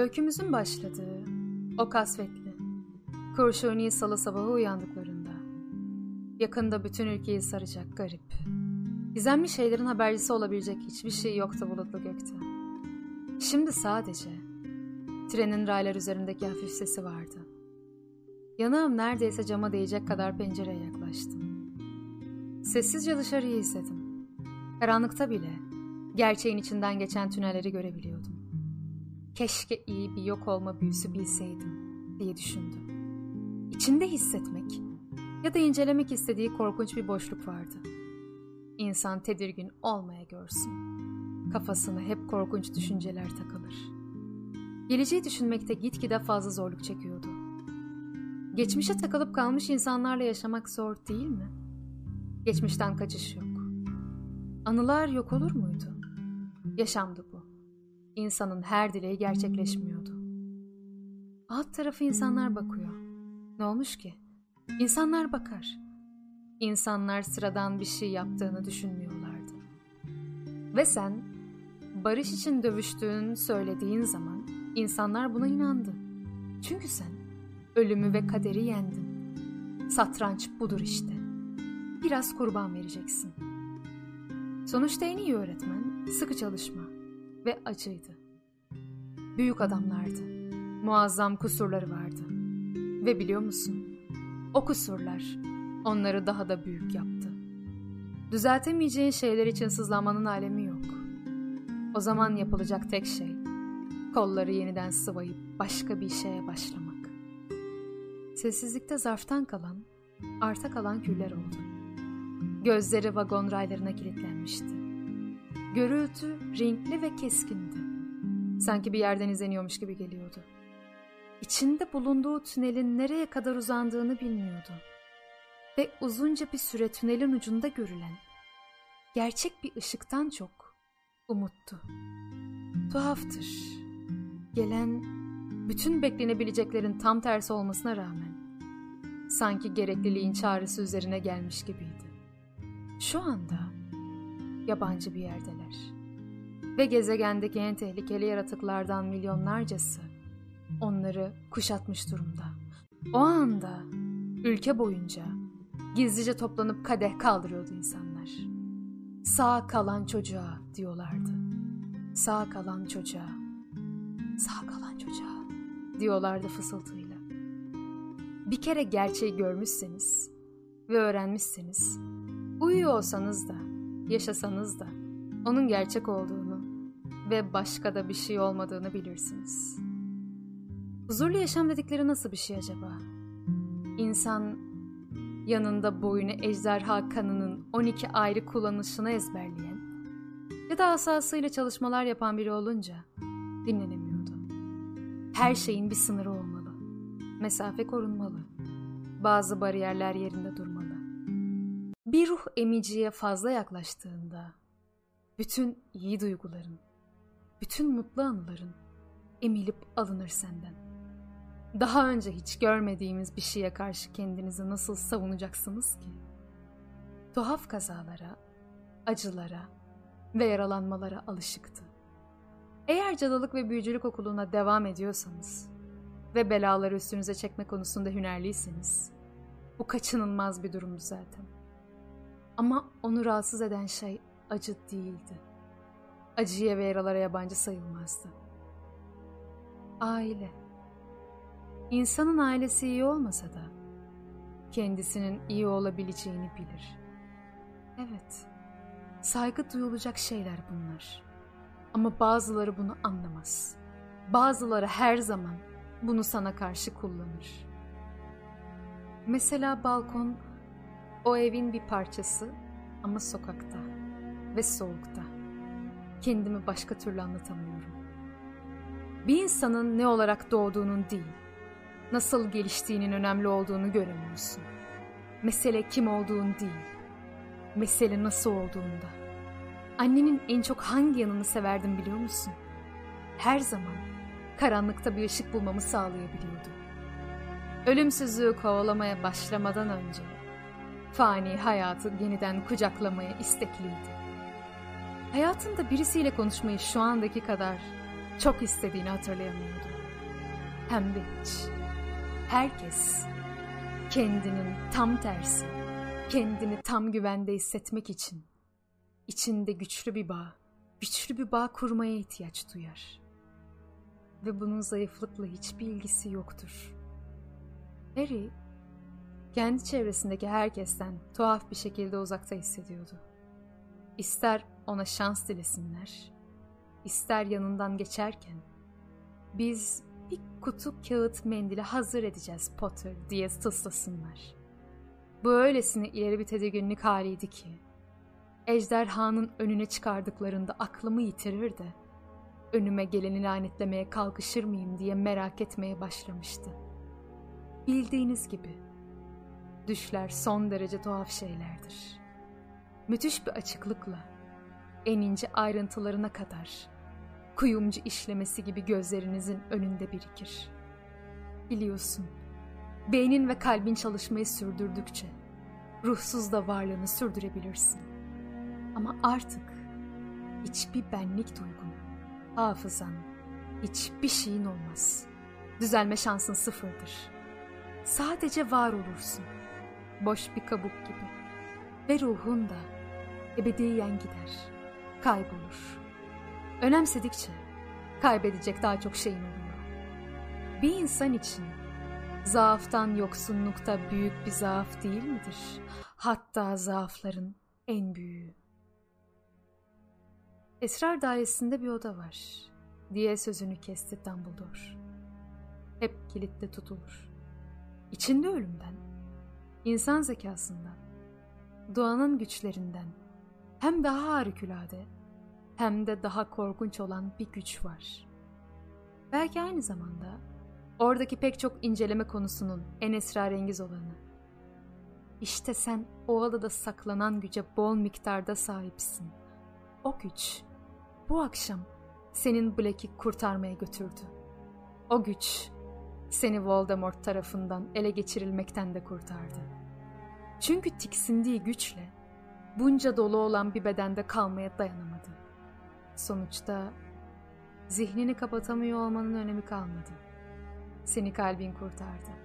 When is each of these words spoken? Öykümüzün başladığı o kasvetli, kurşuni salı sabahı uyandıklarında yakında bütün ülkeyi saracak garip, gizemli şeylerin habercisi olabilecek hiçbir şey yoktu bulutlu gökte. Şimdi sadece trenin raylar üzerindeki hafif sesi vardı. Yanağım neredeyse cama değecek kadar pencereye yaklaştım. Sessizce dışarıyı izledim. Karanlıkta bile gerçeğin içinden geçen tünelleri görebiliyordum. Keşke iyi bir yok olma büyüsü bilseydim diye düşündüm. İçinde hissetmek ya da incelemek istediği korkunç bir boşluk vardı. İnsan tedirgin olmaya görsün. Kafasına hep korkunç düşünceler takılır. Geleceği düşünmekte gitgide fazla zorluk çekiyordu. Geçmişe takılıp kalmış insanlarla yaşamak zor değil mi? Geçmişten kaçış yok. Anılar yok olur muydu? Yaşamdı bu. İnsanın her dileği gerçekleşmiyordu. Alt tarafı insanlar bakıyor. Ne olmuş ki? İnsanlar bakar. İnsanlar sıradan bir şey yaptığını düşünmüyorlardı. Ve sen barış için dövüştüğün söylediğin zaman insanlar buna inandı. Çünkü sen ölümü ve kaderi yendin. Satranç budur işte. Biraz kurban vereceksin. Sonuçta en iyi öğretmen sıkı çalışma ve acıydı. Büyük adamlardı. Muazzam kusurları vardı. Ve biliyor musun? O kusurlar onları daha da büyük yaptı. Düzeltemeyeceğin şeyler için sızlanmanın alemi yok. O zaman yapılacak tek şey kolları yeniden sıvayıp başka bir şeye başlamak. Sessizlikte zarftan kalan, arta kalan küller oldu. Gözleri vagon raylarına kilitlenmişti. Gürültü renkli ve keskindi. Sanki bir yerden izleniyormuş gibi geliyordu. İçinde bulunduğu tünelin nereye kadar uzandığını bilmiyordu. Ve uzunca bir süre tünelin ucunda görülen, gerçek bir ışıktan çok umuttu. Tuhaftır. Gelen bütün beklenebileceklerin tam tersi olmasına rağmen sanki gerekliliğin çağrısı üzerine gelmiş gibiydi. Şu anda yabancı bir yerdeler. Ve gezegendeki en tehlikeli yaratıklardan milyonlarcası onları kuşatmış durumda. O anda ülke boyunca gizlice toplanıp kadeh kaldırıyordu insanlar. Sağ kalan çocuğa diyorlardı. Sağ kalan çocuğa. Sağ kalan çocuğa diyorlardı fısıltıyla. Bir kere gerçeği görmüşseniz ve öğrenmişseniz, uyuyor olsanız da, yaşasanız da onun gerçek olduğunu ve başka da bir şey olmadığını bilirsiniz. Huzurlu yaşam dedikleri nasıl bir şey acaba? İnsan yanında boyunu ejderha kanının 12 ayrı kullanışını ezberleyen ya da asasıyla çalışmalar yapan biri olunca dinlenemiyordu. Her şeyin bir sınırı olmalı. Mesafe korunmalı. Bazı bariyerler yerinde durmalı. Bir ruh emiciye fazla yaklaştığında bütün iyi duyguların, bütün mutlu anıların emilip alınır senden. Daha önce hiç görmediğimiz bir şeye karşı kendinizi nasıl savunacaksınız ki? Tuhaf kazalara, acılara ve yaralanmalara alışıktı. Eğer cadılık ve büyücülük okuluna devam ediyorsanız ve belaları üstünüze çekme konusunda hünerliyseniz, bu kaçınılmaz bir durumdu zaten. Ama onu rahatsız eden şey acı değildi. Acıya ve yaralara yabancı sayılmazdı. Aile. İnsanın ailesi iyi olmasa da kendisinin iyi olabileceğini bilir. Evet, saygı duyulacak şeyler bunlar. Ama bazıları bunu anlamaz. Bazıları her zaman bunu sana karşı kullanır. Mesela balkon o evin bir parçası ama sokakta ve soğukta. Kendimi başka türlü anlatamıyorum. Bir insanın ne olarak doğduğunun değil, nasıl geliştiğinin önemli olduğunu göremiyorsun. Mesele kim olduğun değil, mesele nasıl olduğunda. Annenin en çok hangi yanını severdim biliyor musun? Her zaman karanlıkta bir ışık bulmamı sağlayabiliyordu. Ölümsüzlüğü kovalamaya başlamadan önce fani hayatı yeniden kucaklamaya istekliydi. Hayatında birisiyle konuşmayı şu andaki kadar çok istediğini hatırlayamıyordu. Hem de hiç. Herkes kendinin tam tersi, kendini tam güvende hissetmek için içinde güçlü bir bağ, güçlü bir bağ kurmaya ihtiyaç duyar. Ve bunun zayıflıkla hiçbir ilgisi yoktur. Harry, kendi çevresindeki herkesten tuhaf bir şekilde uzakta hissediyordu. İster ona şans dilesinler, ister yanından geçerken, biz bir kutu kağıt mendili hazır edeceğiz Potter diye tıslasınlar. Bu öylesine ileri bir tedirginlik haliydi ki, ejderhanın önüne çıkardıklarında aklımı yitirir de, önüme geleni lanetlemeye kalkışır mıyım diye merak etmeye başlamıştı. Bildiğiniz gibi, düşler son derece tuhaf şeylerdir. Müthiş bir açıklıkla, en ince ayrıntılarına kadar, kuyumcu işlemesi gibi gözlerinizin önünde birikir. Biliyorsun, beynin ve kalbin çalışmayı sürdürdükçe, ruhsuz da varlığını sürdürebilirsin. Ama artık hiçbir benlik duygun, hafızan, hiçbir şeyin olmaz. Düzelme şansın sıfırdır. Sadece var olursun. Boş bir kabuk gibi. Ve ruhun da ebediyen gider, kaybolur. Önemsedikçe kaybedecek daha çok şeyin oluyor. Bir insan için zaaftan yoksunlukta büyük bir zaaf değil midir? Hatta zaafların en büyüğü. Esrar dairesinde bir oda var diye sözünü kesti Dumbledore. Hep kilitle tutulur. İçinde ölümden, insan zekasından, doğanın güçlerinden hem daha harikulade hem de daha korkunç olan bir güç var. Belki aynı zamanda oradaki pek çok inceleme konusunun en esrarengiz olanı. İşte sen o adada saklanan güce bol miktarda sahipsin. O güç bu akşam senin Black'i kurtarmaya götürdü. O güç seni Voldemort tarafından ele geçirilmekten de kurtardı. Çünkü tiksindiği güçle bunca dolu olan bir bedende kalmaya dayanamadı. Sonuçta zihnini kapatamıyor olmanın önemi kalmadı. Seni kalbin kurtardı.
Öykümüzün 0.00 0.52
başladığı 0.52 1.24
o 1.78 1.88
kasvetli, 1.88 2.56
kurşuni 3.36 3.90
salı 3.90 4.18
sabahı 4.18 4.50
uyandıklarında 4.50 5.30
yakında 6.38 6.84
bütün 6.84 7.06
ülkeyi 7.06 7.42
saracak 7.42 7.96
garip, 7.96 8.32
gizemli 9.14 9.48
şeylerin 9.48 9.86
habercisi 9.86 10.32
olabilecek 10.32 10.76
hiçbir 10.78 11.10
şey 11.10 11.36
yoktu 11.36 11.68
bulutlu 11.70 12.02
gökte. 12.02 12.34
Şimdi 13.40 13.72
sadece 13.72 14.30
trenin 15.30 15.66
raylar 15.66 15.94
üzerindeki 15.94 16.46
hafif 16.46 16.70
sesi 16.70 17.04
vardı. 17.04 17.38
Yanağım 18.58 18.96
neredeyse 18.96 19.46
cama 19.46 19.72
değecek 19.72 20.08
kadar 20.08 20.38
pencereye 20.38 20.84
yaklaştım. 20.84 21.72
Sessizce 22.64 23.16
dışarıyı 23.16 23.56
izledim. 23.56 24.26
Karanlıkta 24.80 25.30
bile 25.30 25.50
gerçeğin 26.14 26.58
içinden 26.58 26.98
geçen 26.98 27.30
tünelleri 27.30 27.72
görebiliyordum. 27.72 28.39
Keşke 29.34 29.84
iyi 29.86 30.16
bir 30.16 30.22
yok 30.22 30.48
olma 30.48 30.80
büyüsü 30.80 31.14
bilseydim 31.14 31.70
diye 32.18 32.36
düşündüm. 32.36 32.90
İçinde 33.70 34.08
hissetmek 34.08 34.80
ya 35.44 35.54
da 35.54 35.58
incelemek 35.58 36.12
istediği 36.12 36.52
korkunç 36.52 36.96
bir 36.96 37.08
boşluk 37.08 37.48
vardı. 37.48 37.76
İnsan 38.78 39.22
tedirgin 39.22 39.70
olmaya 39.82 40.22
görsün. 40.22 40.70
Kafasına 41.52 42.00
hep 42.00 42.30
korkunç 42.30 42.74
düşünceler 42.74 43.28
takılır. 43.28 43.74
Geleceği 44.88 45.24
düşünmekte 45.24 45.74
gitgide 45.74 46.18
fazla 46.18 46.50
zorluk 46.50 46.84
çekiyordu. 46.84 47.26
Geçmişe 48.54 48.96
takılıp 48.96 49.34
kalmış 49.34 49.70
insanlarla 49.70 50.24
yaşamak 50.24 50.70
zor 50.70 50.96
değil 51.08 51.28
mi? 51.28 51.48
Geçmişten 52.44 52.96
kaçış 52.96 53.36
yok. 53.36 53.44
Anılar 54.64 55.08
yok 55.08 55.32
olur 55.32 55.52
muydu? 55.52 55.84
Yaşamdı 56.76 57.24
bu. 57.29 57.29
İnsanın 58.16 58.62
her 58.62 58.92
dileği 58.92 59.18
gerçekleşmiyordu. 59.18 60.10
Alt 61.48 61.74
tarafı 61.74 62.04
insanlar 62.04 62.54
bakıyor. 62.54 62.94
Ne 63.58 63.64
olmuş 63.64 63.96
ki? 63.96 64.14
İnsanlar 64.80 65.32
bakar. 65.32 65.78
İnsanlar 66.60 67.22
sıradan 67.22 67.80
bir 67.80 67.84
şey 67.84 68.10
yaptığını 68.10 68.64
düşünmüyorlardı. 68.64 69.52
Ve 70.76 70.84
sen 70.84 71.22
barış 72.04 72.32
için 72.32 72.62
dövüştüğün 72.62 73.34
söylediğin 73.34 74.02
zaman 74.02 74.46
insanlar 74.74 75.34
buna 75.34 75.46
inandı. 75.46 75.94
Çünkü 76.62 76.88
sen 76.88 77.12
ölümü 77.76 78.12
ve 78.12 78.26
kaderi 78.26 78.64
yendin. 78.64 79.10
Satranç 79.88 80.50
budur 80.60 80.80
işte. 80.80 81.12
Biraz 82.02 82.36
kurban 82.36 82.74
vereceksin. 82.74 83.32
Sonuçta 84.66 85.06
en 85.06 85.18
iyi 85.18 85.34
öğretmen 85.34 86.06
sıkı 86.18 86.36
çalışma 86.36 86.89
ve 87.46 87.58
acıydı. 87.64 88.18
Büyük 89.38 89.60
adamlardı. 89.60 90.22
Muazzam 90.84 91.36
kusurları 91.36 91.90
vardı. 91.90 92.22
Ve 93.06 93.18
biliyor 93.18 93.40
musun? 93.40 93.96
O 94.54 94.64
kusurlar 94.64 95.38
onları 95.84 96.26
daha 96.26 96.48
da 96.48 96.64
büyük 96.64 96.94
yaptı. 96.94 97.28
Düzeltemeyeceğin 98.30 99.10
şeyler 99.10 99.46
için 99.46 99.68
sızlanmanın 99.68 100.24
alemi 100.24 100.64
yok. 100.64 100.84
O 101.94 102.00
zaman 102.00 102.36
yapılacak 102.36 102.90
tek 102.90 103.06
şey 103.06 103.36
kolları 104.14 104.52
yeniden 104.52 104.90
sıvayıp 104.90 105.36
başka 105.58 106.00
bir 106.00 106.08
şeye 106.08 106.46
başlamak. 106.46 107.10
Sessizlikte 108.36 108.98
zarftan 108.98 109.44
kalan, 109.44 109.76
arta 110.40 110.70
kalan 110.70 111.02
küller 111.02 111.30
oldu. 111.30 111.56
Gözleri 112.64 113.14
vagon 113.14 113.50
raylarına 113.50 113.92
kilitlenmişti. 113.92 114.89
Gürültü 115.74 116.58
renkli 116.58 117.02
ve 117.02 117.16
keskindi. 117.16 117.76
Sanki 118.60 118.92
bir 118.92 118.98
yerden 118.98 119.28
izleniyormuş 119.28 119.78
gibi 119.78 119.96
geliyordu. 119.96 120.44
İçinde 121.42 121.92
bulunduğu 121.92 122.42
tünelin 122.42 122.98
nereye 122.98 123.26
kadar 123.26 123.56
uzandığını 123.56 124.20
bilmiyordu. 124.20 124.72
Ve 125.78 125.90
uzunca 126.00 126.46
bir 126.52 126.58
süre 126.58 126.88
tünelin 126.88 127.32
ucunda 127.32 127.68
görülen, 127.68 128.12
gerçek 129.14 129.52
bir 129.64 129.76
ışıktan 129.76 130.30
çok 130.30 130.76
umuttu. 131.28 131.80
Tuhaftır. 132.92 133.46
Gelen 134.54 135.02
bütün 135.68 136.02
beklenebileceklerin 136.02 136.98
tam 136.98 137.20
tersi 137.20 137.52
olmasına 137.52 137.96
rağmen 137.96 138.40
sanki 139.30 139.74
gerekliliğin 139.74 140.32
çağrısı 140.32 140.82
üzerine 140.82 141.18
gelmiş 141.18 141.62
gibiydi. 141.64 142.10
Şu 143.00 143.20
anda 143.20 143.79
yabancı 144.66 145.14
bir 145.14 145.20
yerdeler. 145.20 145.92
Ve 146.78 146.86
gezegendeki 146.86 147.58
en 147.58 147.74
tehlikeli 147.74 148.24
yaratıklardan 148.24 149.06
milyonlarcası 149.06 150.00
onları 150.80 151.32
kuşatmış 151.50 152.12
durumda. 152.12 152.44
O 153.12 153.18
anda 153.18 153.80
ülke 154.44 154.78
boyunca 154.78 155.24
gizlice 155.96 156.36
toplanıp 156.36 156.86
kadeh 156.86 157.18
kaldırıyordu 157.18 157.74
insanlar. 157.74 158.30
Sağ 159.24 159.66
kalan 159.66 160.06
çocuğa 160.06 160.58
diyorlardı. 160.74 161.30
Sağ 162.14 162.50
kalan 162.50 162.86
çocuğa. 162.86 163.30
Sağ 164.38 164.66
kalan 164.66 164.98
çocuğa 164.98 165.44
diyorlardı 166.00 166.48
fısıltıyla. 166.48 167.16
Bir 168.50 168.60
kere 168.60 168.82
gerçeği 168.82 169.36
görmüşseniz 169.36 170.30
ve 170.88 170.98
öğrenmişseniz, 170.98 171.98
uyuyor 172.60 172.94
olsanız 172.94 173.48
da, 173.48 173.54
yaşasanız 174.10 174.80
da 174.80 174.86
onun 175.46 175.68
gerçek 175.68 176.08
olduğunu 176.08 176.60
ve 177.30 177.52
başka 177.52 177.94
da 177.94 178.08
bir 178.08 178.14
şey 178.14 178.40
olmadığını 178.40 178.94
bilirsiniz. 178.94 179.78
Huzurlu 181.06 181.38
yaşam 181.38 181.68
dedikleri 181.68 182.06
nasıl 182.06 182.32
bir 182.32 182.36
şey 182.36 182.56
acaba? 182.56 182.98
İnsan 183.98 184.56
yanında 185.46 186.02
boyunu 186.02 186.30
ejderha 186.30 187.08
kanının 187.08 187.66
12 187.72 188.08
ayrı 188.08 188.46
kullanışını 188.46 189.10
ezberleyen 189.10 189.80
ya 190.70 190.78
da 190.78 190.86
asasıyla 190.86 191.48
çalışmalar 191.48 192.04
yapan 192.04 192.38
biri 192.38 192.52
olunca 192.52 192.94
dinlenemiyordu. 193.66 194.30
Her 195.34 195.54
şeyin 195.54 195.90
bir 195.90 195.94
sınırı 195.94 196.30
olmalı. 196.30 196.70
Mesafe 197.40 197.86
korunmalı. 197.86 198.38
Bazı 199.24 199.60
bariyerler 199.60 200.14
yerinde 200.14 200.56
durmalı. 200.56 200.69
Bir 202.12 202.28
ruh 202.28 202.46
emiciye 202.56 203.10
fazla 203.10 203.50
yaklaştığında 203.50 204.52
bütün 205.38 205.84
iyi 205.92 206.20
duyguların, 206.20 206.78
bütün 207.62 207.94
mutlu 207.94 208.22
anıların 208.22 208.74
emilip 209.42 209.76
alınır 209.96 210.28
senden. 210.28 210.74
Daha 211.80 212.08
önce 212.08 212.32
hiç 212.32 212.58
görmediğimiz 212.58 213.36
bir 213.36 213.40
şeye 213.40 213.74
karşı 213.74 214.12
kendinizi 214.12 214.70
nasıl 214.70 214.94
savunacaksınız 214.94 215.98
ki? 215.98 216.08
Tuhaf 217.34 217.68
kazalara, 217.68 218.36
acılara 219.06 219.68
ve 220.34 220.44
yaralanmalara 220.44 221.24
alışıktı. 221.26 221.84
Eğer 222.88 223.16
cadılık 223.16 223.54
ve 223.54 223.70
büyücülük 223.70 224.04
okuluna 224.04 224.52
devam 224.52 224.86
ediyorsanız 224.86 225.68
ve 226.34 226.50
belaları 226.50 226.94
üstünüze 226.94 227.34
çekme 227.34 227.66
konusunda 227.66 228.10
hünerliyseniz, 228.10 229.12
bu 229.78 229.86
kaçınılmaz 229.86 230.62
bir 230.62 230.72
durumdu 230.72 230.98
zaten. 230.98 231.59
Ama 232.56 232.84
onu 233.02 233.24
rahatsız 233.24 233.62
eden 233.62 233.86
şey 233.86 234.20
acı 234.50 234.74
değildi. 234.90 235.40
Acıya 236.36 236.76
ve 236.76 236.84
yaralara 236.84 237.18
yabancı 237.18 237.56
sayılmazdı. 237.56 238.28
Aile. 240.00 240.50
İnsanın 241.90 242.38
ailesi 242.38 242.86
iyi 242.86 243.04
olmasa 243.04 243.46
da 243.46 243.62
kendisinin 244.72 245.40
iyi 245.48 245.66
olabileceğini 245.66 246.50
bilir. 246.58 246.98
Evet, 247.98 248.46
saygı 249.20 249.72
duyulacak 249.72 250.18
şeyler 250.18 250.56
bunlar. 250.70 251.22
Ama 251.94 252.20
bazıları 252.20 252.76
bunu 252.78 252.96
anlamaz. 253.04 253.76
Bazıları 254.32 254.86
her 254.86 255.16
zaman 255.16 255.54
bunu 256.02 256.24
sana 256.24 256.56
karşı 256.56 256.94
kullanır. 256.94 257.66
Mesela 259.26 259.84
balkon 259.84 260.36
o 261.24 261.36
evin 261.36 261.72
bir 261.72 261.80
parçası 261.80 262.48
ama 263.02 263.20
sokakta 263.20 263.78
ve 264.56 264.62
soğukta. 264.62 265.22
Kendimi 266.22 266.66
başka 266.66 266.98
türlü 266.98 267.22
anlatamıyorum. 267.22 267.90
Bir 269.26 269.42
insanın 269.42 269.98
ne 269.98 270.06
olarak 270.06 270.50
doğduğunun 270.50 271.04
değil, 271.10 271.32
nasıl 272.12 272.50
geliştiğinin 272.50 273.12
önemli 273.12 273.48
olduğunu 273.48 273.92
göremiyorsun. 273.92 274.62
Mesele 275.42 275.88
kim 275.88 276.08
olduğun 276.08 276.54
değil, 276.60 276.86
mesele 277.76 278.22
nasıl 278.22 278.50
olduğunda. 278.50 279.06
Annenin 279.98 280.40
en 280.48 280.62
çok 280.62 280.80
hangi 280.80 281.20
yanını 281.20 281.44
severdim 281.44 281.98
biliyor 281.98 282.16
musun? 282.16 282.52
Her 283.38 283.58
zaman 283.58 283.96
karanlıkta 284.56 285.16
bir 285.16 285.24
ışık 285.24 285.52
bulmamı 285.52 285.80
sağlayabiliyordu. 285.80 286.68
Ölümsüzlüğü 287.86 288.56
kovalamaya 288.62 289.22
başlamadan 289.22 289.88
önce 289.90 290.22
fani 291.12 291.56
hayatı 291.56 292.12
yeniden 292.20 292.64
kucaklamaya 292.64 293.38
istekliydi. 293.38 294.10
Hayatında 295.32 295.90
birisiyle 295.90 296.34
konuşmayı 296.34 296.78
şu 296.78 297.00
andaki 297.00 297.40
kadar 297.40 297.76
çok 298.38 298.62
istediğini 298.62 299.08
hatırlayamıyordu. 299.08 299.86
Hem 300.88 301.14
de 301.14 301.22
hiç. 301.40 301.50
Herkes 302.48 303.26
kendinin 304.10 304.74
tam 304.92 305.20
tersi, 305.20 305.66
kendini 306.30 306.82
tam 306.82 307.12
güvende 307.12 307.52
hissetmek 307.52 308.10
için 308.10 308.44
içinde 309.28 309.72
güçlü 309.72 310.14
bir 310.14 310.28
bağ, 310.28 310.54
güçlü 311.00 311.38
bir 311.38 311.52
bağ 311.52 311.72
kurmaya 311.72 312.16
ihtiyaç 312.16 312.74
duyar. 312.74 313.20
Ve 314.46 314.60
bunun 314.60 314.80
zayıflıkla 314.80 315.46
hiçbir 315.46 315.86
ilgisi 315.86 316.30
yoktur. 316.30 316.94
Harry, 318.14 318.50
kendi 319.54 319.84
çevresindeki 319.84 320.48
herkesten 320.48 321.14
tuhaf 321.34 321.70
bir 321.70 321.76
şekilde 321.76 322.18
uzakta 322.18 322.56
hissediyordu. 322.56 323.12
İster 324.18 324.64
ona 324.86 325.04
şans 325.04 325.48
dilesinler, 325.48 326.32
ister 327.04 327.46
yanından 327.46 327.96
geçerken, 327.96 328.56
biz 329.54 330.02
bir 330.30 330.40
kutu 330.60 330.94
kağıt 331.08 331.44
mendili 331.44 331.80
hazır 331.80 332.22
edeceğiz 332.22 332.70
Potter 332.78 333.12
diye 333.30 333.48
tıslasınlar. 333.48 334.54
Bu 335.44 335.50
öylesine 335.50 336.08
ileri 336.08 336.38
bir 336.38 336.46
tedirginlik 336.46 337.00
haliydi 337.00 337.50
ki, 337.50 337.68
ejderhanın 338.66 339.50
önüne 339.58 339.86
çıkardıklarında 339.86 340.76
aklımı 340.78 341.22
yitirir 341.22 341.78
de, 341.78 341.94
önüme 342.72 343.04
geleni 343.04 343.42
lanetlemeye 343.42 344.10
kalkışır 344.10 344.64
mıyım 344.64 344.98
diye 344.98 345.14
merak 345.14 345.60
etmeye 345.60 346.00
başlamıştı. 346.00 346.70
Bildiğiniz 347.86 348.48
gibi, 348.48 348.89
düşler 349.90 350.28
son 350.28 350.70
derece 350.70 351.02
tuhaf 351.02 351.30
şeylerdir. 351.30 352.20
Müthiş 353.08 353.46
bir 353.46 353.52
açıklıkla, 353.52 354.18
en 355.06 355.20
ince 355.20 355.52
ayrıntılarına 355.52 356.32
kadar, 356.32 356.88
kuyumcu 357.56 358.00
işlemesi 358.04 358.64
gibi 358.64 358.84
gözlerinizin 358.84 359.60
önünde 359.70 360.12
birikir. 360.12 360.70
Biliyorsun, 361.70 362.26
beynin 363.12 363.48
ve 363.48 363.58
kalbin 363.58 363.94
çalışmayı 363.94 364.46
sürdürdükçe, 364.46 365.26
ruhsuz 366.04 366.52
da 366.52 366.66
varlığını 366.66 367.08
sürdürebilirsin. 367.08 368.00
Ama 368.96 369.16
artık 369.22 369.72
hiçbir 370.64 371.12
benlik 371.12 371.60
duygun, 371.60 371.92
hafızan, 372.56 373.14
hiçbir 373.82 374.28
şeyin 374.28 374.64
olmaz. 374.64 375.26
Düzelme 375.80 376.16
şansın 376.16 376.54
sıfırdır. 376.54 377.12
Sadece 378.04 378.70
var 378.70 378.92
olursun. 378.92 379.44
Boş 380.20 380.56
bir 380.56 380.66
kabuk 380.66 380.92
gibi. 381.06 381.30
Ve 382.08 382.20
ruhun 382.20 382.68
da 382.68 382.76
ebediyen 383.58 384.18
gider, 384.18 384.50
kaybolur. 385.22 385.98
Önemsedikçe 386.82 387.52
kaybedecek 388.22 388.82
daha 388.82 389.00
çok 389.00 389.16
şeyin 389.16 389.38
oluyor. 389.38 389.60
Bir 390.82 390.94
insan 390.94 391.32
için 391.32 391.64
zaaftan 392.44 393.14
yoksunlukta 393.14 394.10
büyük 394.10 394.46
bir 394.46 394.50
zaaf 394.50 395.02
değil 395.02 395.24
midir? 395.24 395.56
Hatta 396.16 396.76
zaafların 396.76 397.54
en 397.88 398.14
büyüğü. 398.14 398.54
Esrar 400.80 401.20
dairesinde 401.20 401.82
bir 401.82 401.88
oda 401.88 402.16
var 402.16 402.36
diye 403.14 403.36
sözünü 403.36 403.76
kesti 403.76 404.24
Dumbledore. 404.24 405.00
Hep 406.00 406.14
kilitle 406.28 406.70
tutulur. 406.70 407.30
İçinde 408.12 408.48
ölümden, 408.48 408.94
insan 409.84 410.22
zekasından, 410.22 410.96
doğanın 411.94 412.38
güçlerinden 412.38 413.06
hem 413.78 414.04
daha 414.04 414.34
harikulade 414.34 415.04
hem 415.76 416.06
de 416.06 416.22
daha 416.22 416.50
korkunç 416.50 417.00
olan 417.00 417.32
bir 417.38 417.52
güç 417.52 417.84
var. 417.84 418.28
Belki 419.32 419.60
aynı 419.60 419.82
zamanda 419.82 420.26
oradaki 420.98 421.36
pek 421.36 421.58
çok 421.58 421.84
inceleme 421.84 422.26
konusunun 422.26 422.82
en 423.00 423.12
esrarengiz 423.12 423.80
olanı. 423.80 424.14
İşte 425.40 425.74
sen 425.74 426.06
o 426.28 426.42
adada 426.42 426.70
saklanan 426.70 427.40
güce 427.40 427.64
bol 427.76 427.94
miktarda 427.94 428.54
sahipsin. 428.54 429.26
O 430.04 430.18
güç 430.18 430.62
bu 431.28 431.40
akşam 431.40 431.80
senin 432.32 432.78
Black'i 432.78 433.16
kurtarmaya 433.16 433.72
götürdü. 433.72 434.20
O 435.10 435.24
güç 435.24 435.70
seni 436.30 436.66
Voldemort 436.66 437.24
tarafından 437.24 437.84
ele 437.94 438.10
geçirilmekten 438.10 438.94
de 438.94 439.04
kurtardı. 439.04 439.60
Çünkü 440.60 440.90
tiksindiği 440.90 441.62
güçle 441.62 442.10
bunca 442.78 443.16
dolu 443.16 443.36
olan 443.36 443.74
bir 443.74 443.84
bedende 443.84 444.22
kalmaya 444.26 444.78
dayanamadı. 444.78 445.28
Sonuçta 446.16 446.92
zihnini 447.88 448.34
kapatamıyor 448.34 448.98
olmanın 448.98 449.34
önemi 449.34 449.62
kalmadı. 449.62 450.10
Seni 451.04 451.32
kalbin 451.32 451.72
kurtardı. 451.72 452.39